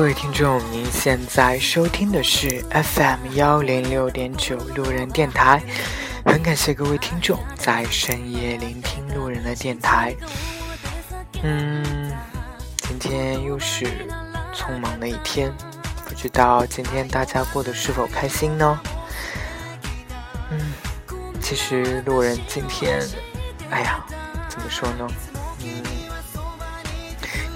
[0.00, 5.62] 各位听众，您现在收听的是 FM 幺零六点九路人电台。
[6.24, 10.16] 很感谢各位听众在深夜聆听路人的电台。
[11.42, 12.10] 嗯，
[12.78, 14.08] 今天又是
[14.54, 15.52] 匆忙的一天，
[16.06, 18.80] 不知道今天大家过得是否开心呢？
[20.50, 20.72] 嗯，
[21.42, 23.06] 其实路人今天，
[23.68, 24.02] 哎呀，
[24.48, 25.06] 怎么说呢？
[25.62, 25.82] 嗯，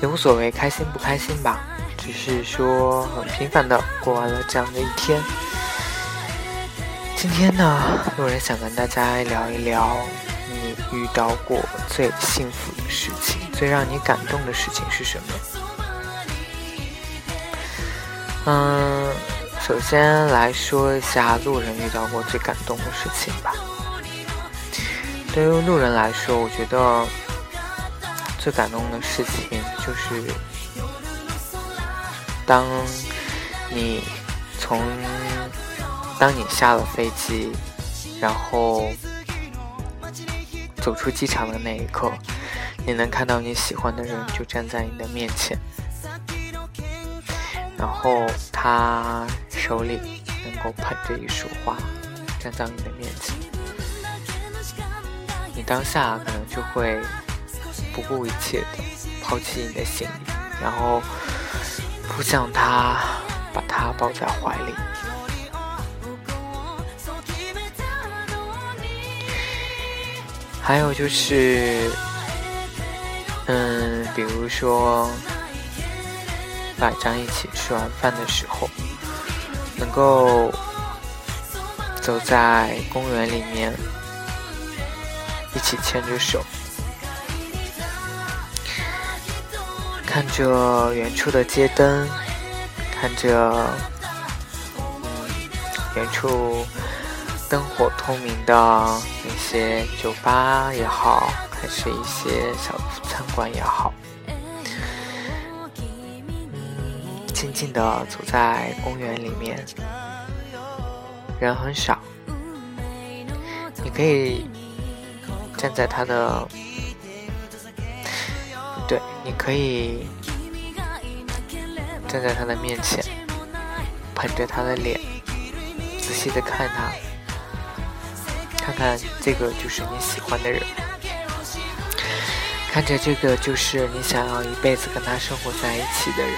[0.02, 1.70] 也无所谓，开心不开心吧。
[2.05, 5.19] 只是说很平凡的过完了这样的一天。
[7.16, 7.80] 今天呢，
[8.19, 9.97] 路人想跟大家聊一聊
[10.50, 15.34] 你遇到过最幸福的事情，最让你感动的事情是什么？
[18.44, 19.10] 嗯，
[19.66, 23.55] 首先来说一下路人遇到过最感动的事情吧。
[25.32, 27.06] 对于路人来说，我觉得
[28.38, 30.22] 最感动的事情就是。
[32.47, 32.67] 当
[33.70, 34.03] 你
[34.59, 34.81] 从
[36.19, 37.50] 当你下了飞机，
[38.20, 38.91] 然后
[40.77, 42.12] 走出机场的那一刻，
[42.87, 45.59] 你能看到你喜欢的人就站在你的面前，
[47.78, 49.98] 然后他手里
[50.45, 51.77] 能够捧着一束花
[52.39, 53.34] 站在你的面前，
[55.54, 57.00] 你当下可能就会
[57.94, 58.84] 不顾一切的
[59.22, 61.03] 抛弃你的行李，然后。
[62.16, 62.97] 扑向他，
[63.52, 64.72] 把他抱在怀里。
[70.62, 71.91] 还有就是，
[73.47, 75.10] 嗯，比如说
[76.78, 78.70] 晚上一起吃完饭的时候，
[79.76, 80.53] 能够
[82.00, 83.74] 走在公园里面，
[85.53, 86.44] 一起牵着手。
[90.14, 92.08] 看着远处的街灯，
[92.92, 93.69] 看着
[95.97, 96.64] 远处
[97.50, 103.92] 灯火通明的那些酒吧也好，还是一些小餐馆也好，
[104.28, 104.64] 嗯，
[107.34, 109.66] 静静的走在公园里面，
[111.41, 111.98] 人很少，
[113.82, 114.48] 你可以
[115.56, 116.47] 站在他的。
[119.24, 120.06] 你可以
[122.06, 123.02] 站在他的面前，
[124.14, 125.00] 捧着他的脸，
[125.98, 126.92] 仔细的看他，
[128.62, 130.62] 看看这个就是你喜欢的人，
[132.70, 136.34] 看着这个就是你想要一辈子跟他生活在一起的人，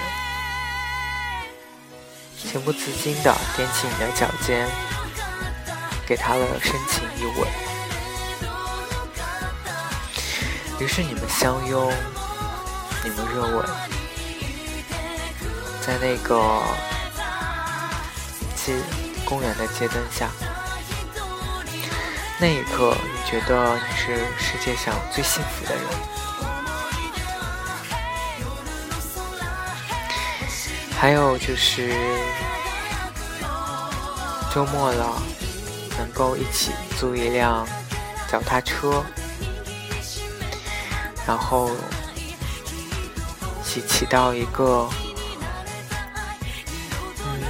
[2.37, 4.65] 情不自禁的踮起你的脚尖，
[6.07, 7.49] 给他了深情一吻，
[10.79, 11.91] 于是你们相拥。
[13.09, 13.65] 你们热吻，
[15.79, 16.61] 在那个
[18.53, 18.75] 街
[19.23, 20.29] 公园的街灯下，
[22.37, 25.85] 那一刻，你觉得你是世界上最幸福的人。
[30.99, 31.95] 还有就是
[34.53, 35.21] 周末了，
[35.97, 37.65] 能够一起租一辆
[38.29, 39.01] 脚踏车，
[41.25, 41.71] 然后。
[43.67, 44.89] 起起到一个，
[47.19, 47.43] 嗯，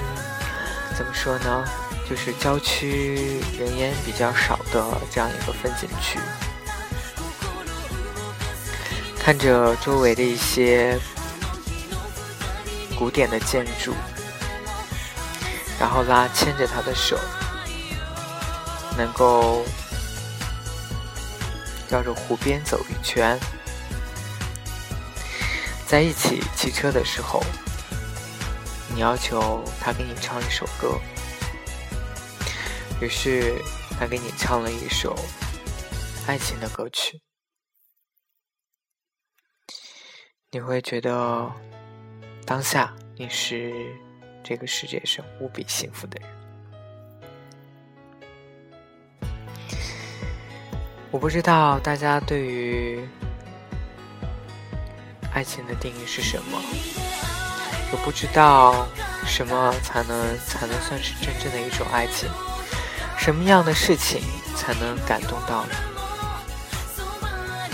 [0.98, 1.64] 怎么说呢？
[2.10, 6.18] 就是郊区人烟比较少的这样一个风景区，
[9.20, 10.98] 看着周围的一些
[12.98, 13.94] 古典的建筑，
[15.80, 17.20] 然后拉牵着他的手，
[18.98, 19.64] 能够
[21.90, 23.40] 绕着湖边走一圈。
[25.88, 27.42] 在一起骑车的时候，
[28.94, 31.00] 你要求他给你唱一首歌，
[33.02, 33.56] 于是
[33.98, 35.18] 他给你唱了一首
[36.28, 37.22] 爱情的歌曲，
[40.52, 41.50] 你会觉得
[42.46, 43.96] 当下你是
[44.44, 46.30] 这个世界上无比幸福的人。
[51.12, 53.08] 我不知道大家对于。
[55.38, 56.60] 爱情的定义是什么？
[57.92, 58.88] 我不知道
[59.24, 62.28] 什么才能才能算是真正的一种爱情，
[63.20, 64.20] 什么样的事情
[64.56, 65.76] 才能感动到你？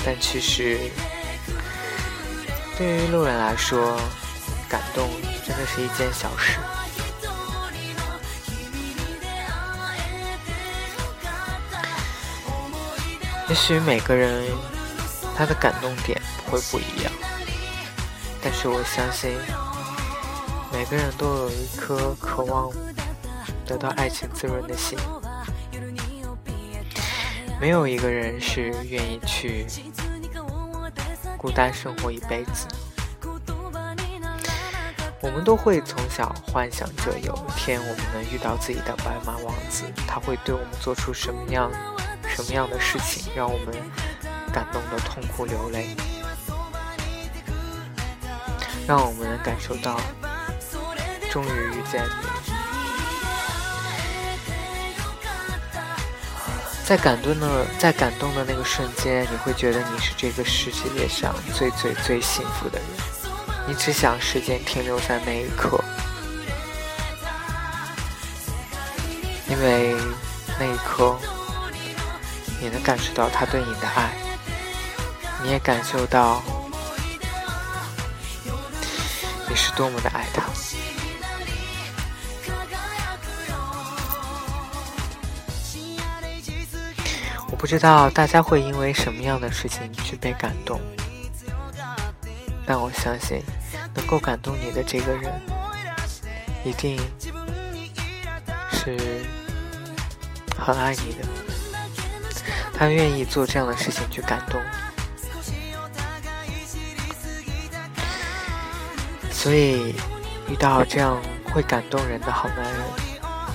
[0.05, 0.77] 但其实，
[2.77, 3.97] 对于路人来说，
[4.67, 5.09] 感动
[5.47, 6.59] 真的是一件小事。
[13.47, 14.51] 也许每个人
[15.37, 16.21] 他的感动点
[16.51, 17.13] 会不一样。
[18.43, 19.37] 但是我相信，
[20.71, 22.69] 每个人都有一颗渴望
[23.65, 24.99] 得到爱情滋润的心，
[27.61, 29.65] 没有一个人是愿意去
[31.37, 32.67] 孤单生活一辈子。
[35.21, 41.71] 我们都会从小幻想着有一天我们能遇到自己的白马王子，他会对我们做出什么样
[42.27, 43.67] 什么样的事情，让我们
[44.51, 45.95] 感动的痛哭流泪，
[48.87, 49.99] 让我们能感受到
[51.31, 52.09] 终于遇见你。
[56.85, 62.87] 在感动的在感动的那个瞬间，你会觉得你是这个世界上最最最幸福的人。
[63.65, 65.81] 你只想时间停留在那一刻，
[69.47, 69.95] 因为
[70.59, 71.17] 那一刻，
[72.59, 74.13] 你能感受到他对你的爱，
[75.41, 76.43] 你也感受到
[79.53, 80.41] 你是多么的爱他。
[87.51, 90.81] 我不知道大家会因为什么样的事情去被感动。
[92.65, 93.43] 但我相信，
[93.93, 95.31] 能够感动你的这个人，
[96.65, 96.99] 一定
[98.71, 99.23] 是
[100.57, 101.19] 很爱你的。
[102.75, 104.59] 他愿意做这样的事情去感动
[109.43, 109.93] 所以，
[110.47, 111.21] 遇到这样
[111.53, 112.81] 会感动人的好男人，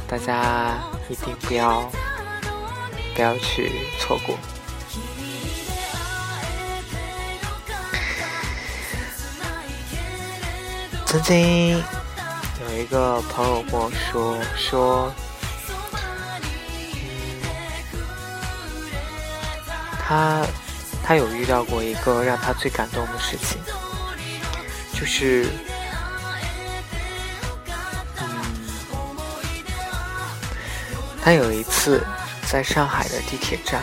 [0.06, 0.74] 大家
[1.08, 1.90] 一定不要
[3.14, 4.36] 不要去错过。
[11.06, 15.10] 曾经有一个朋友跟我说说，
[15.62, 16.02] 嗯，
[20.06, 20.46] 他
[21.02, 23.58] 他有遇到过一个让他最感动的事情，
[24.92, 25.46] 就是，
[31.28, 32.02] 他有一次
[32.50, 33.82] 在上海的地铁站，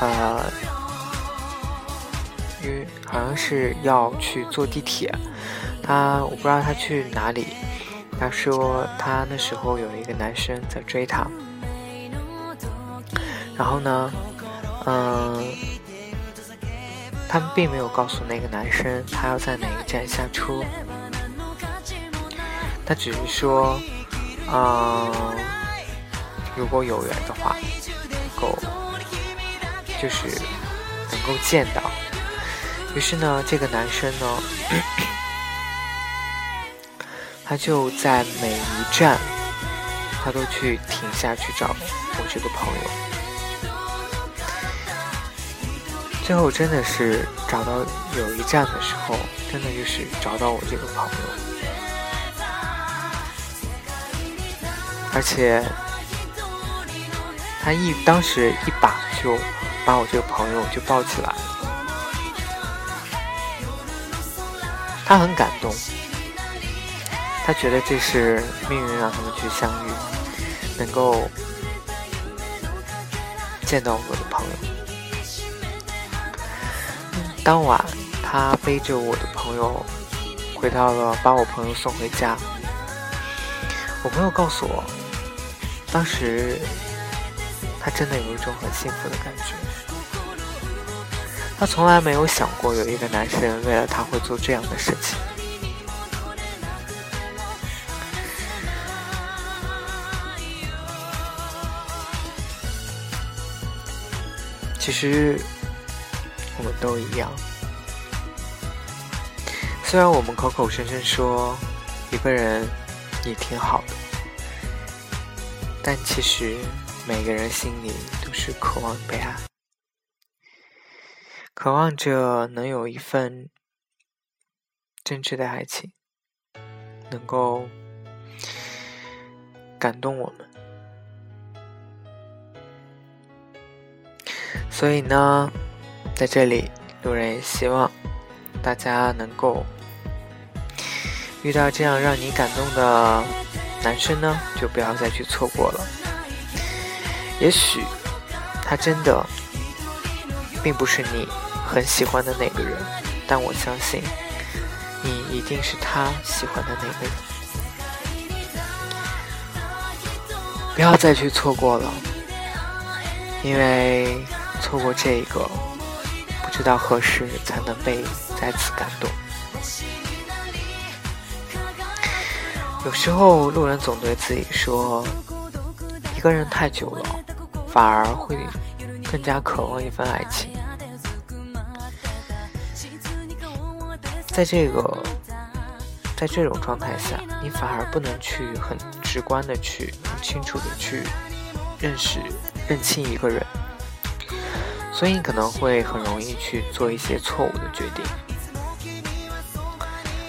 [0.00, 0.44] 呃，
[2.62, 5.12] 因为好像是要去坐地铁。
[5.82, 7.48] 他我不知道他去哪里。
[8.16, 11.26] 他说他那时候有一个男生在追他，
[13.56, 14.12] 然后呢，
[14.86, 15.52] 嗯，
[17.28, 20.62] 他们并没有告诉那个男生他要在哪个站下车，
[22.86, 23.80] 他只是说，
[24.48, 25.12] 嗯，
[26.58, 27.56] 如果有缘的话，
[28.10, 28.58] 能够
[30.02, 30.26] 就是
[31.12, 31.80] 能够见到。
[32.96, 34.26] 于是呢，这个男生呢。
[37.50, 39.16] 他就在每一站，
[40.22, 41.74] 他都去停下去找
[42.18, 42.90] 我这个朋友。
[46.26, 47.78] 最后真的是找到
[48.18, 49.16] 有一站的时候，
[49.50, 51.12] 真的就是找到我这个朋友，
[55.14, 55.64] 而且
[57.68, 59.36] 他一当时一把就
[59.84, 61.36] 把我这个朋友就抱起来了，
[65.04, 65.70] 他很感动。
[67.44, 69.90] 他觉得这是命运让他们去相遇，
[70.78, 71.30] 能够
[73.66, 74.52] 见到我的朋友。
[77.44, 77.84] 当晚，
[78.22, 79.84] 他背着我的朋友
[80.54, 82.34] 回到了，把我朋友送回家。
[84.02, 84.82] 我朋友告诉我，
[85.92, 86.58] 当时
[87.88, 89.54] 他真的有一种很幸福的感觉。
[91.58, 95.16] 他从来没有想过有一个男生为了他会做这样的事情。
[104.78, 105.40] 其实
[106.58, 107.32] 我们都一样，
[109.86, 111.56] 虽然我们口口声声说
[112.10, 112.68] 一个人
[113.24, 113.94] 也挺好的，
[115.82, 116.58] 但其实
[117.08, 117.90] 每个人心里
[118.22, 119.34] 都是渴望被爱，
[121.54, 123.48] 渴望着能有一份
[125.02, 125.90] 真挚的爱情，
[127.10, 127.66] 能够
[129.78, 130.46] 感动我们。
[134.70, 135.50] 所以呢，
[136.14, 136.70] 在这里，
[137.02, 137.90] 路人也希望
[138.62, 139.64] 大家能够
[141.42, 143.24] 遇到这样让你感动的
[143.82, 146.07] 男生呢，就不要再去错过了。
[147.40, 147.84] 也许
[148.62, 149.24] 他真的
[150.62, 151.28] 并不是你
[151.66, 152.76] 很喜欢的那个人，
[153.26, 154.02] 但我相信
[155.02, 157.12] 你一定是他喜欢的那个人。
[160.74, 161.92] 不要再去错过了，
[163.42, 164.24] 因为。
[164.60, 165.48] 错过这个，
[166.42, 168.02] 不知道何时才能被
[168.38, 169.08] 再次感动。
[172.84, 175.06] 有时候路人总对自己说，
[176.16, 177.24] 一个人太久了，
[177.78, 178.36] 反而会
[179.08, 180.50] 更加渴望一份爱情。
[184.26, 184.98] 在这个，
[186.16, 191.04] 在这种状态下，你反而不能去很直观的去、很清楚的去
[191.78, 192.18] 认识、
[192.68, 193.46] 认清一个人，
[194.92, 198.04] 所以你可能会很容易去做一些错误的决定。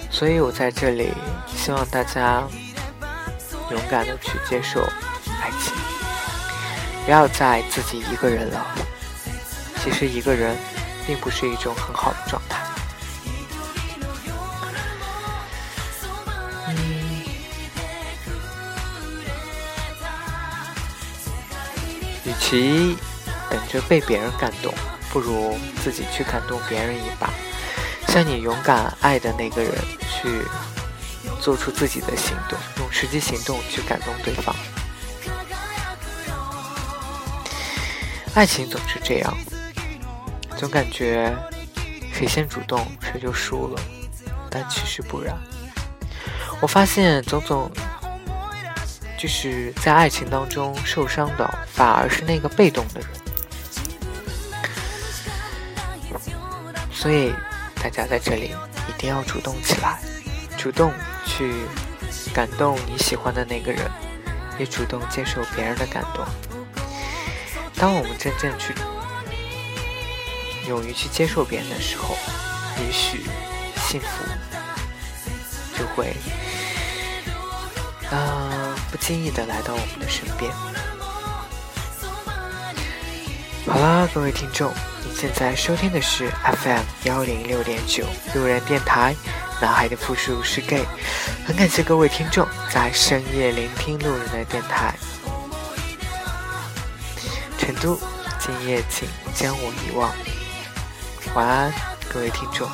[0.08, 1.12] 所以我在这里
[1.48, 2.44] 希望大家
[3.72, 4.80] 勇敢的去接受，
[7.10, 8.64] 不要再自己一个人了。
[9.82, 10.56] 其实一个人
[11.04, 12.60] 并不是一种很好的状态。
[22.24, 22.96] 与其
[23.50, 24.72] 等着被别人感动，
[25.12, 27.28] 不如自己去感动别人一把。
[28.06, 30.44] 向你勇敢爱的那个人去
[31.40, 34.54] 做出自己的行动，用实际行动去感动对方。
[38.34, 39.36] 爱情总是这样，
[40.56, 41.36] 总感觉
[42.12, 43.80] 谁先主动谁就输了，
[44.50, 45.36] 但其实不然。
[46.60, 47.70] 我发现，总总
[49.18, 53.08] 就是在爱情当中受伤的，反而是那个被动的人。
[56.92, 57.34] 所以。
[57.82, 58.54] 大家在这里
[58.90, 59.98] 一定要主动起来，
[60.58, 60.92] 主动
[61.24, 61.64] 去
[62.34, 63.90] 感动你喜欢的那个人，
[64.58, 66.22] 也主动接受别人的感动。
[67.80, 68.74] 当我们真正去
[70.68, 72.14] 勇于去接受别人的时候，
[72.78, 73.24] 也许
[73.88, 74.06] 幸福
[75.78, 76.14] 就会
[78.10, 80.52] 啊不经意的来到我们的身边。
[83.66, 84.70] 好啦，各位听众。
[85.02, 89.16] 你现在收听的是 FM 幺零六点九路人电台，
[89.58, 90.84] 男孩的复数是 gay，
[91.46, 94.94] 很感谢各位听众在深夜聆听路人的电台。
[97.60, 97.98] 成都，
[98.38, 100.10] 今夜请将我遗忘。
[101.34, 101.70] 晚安，
[102.10, 102.66] 各位听众。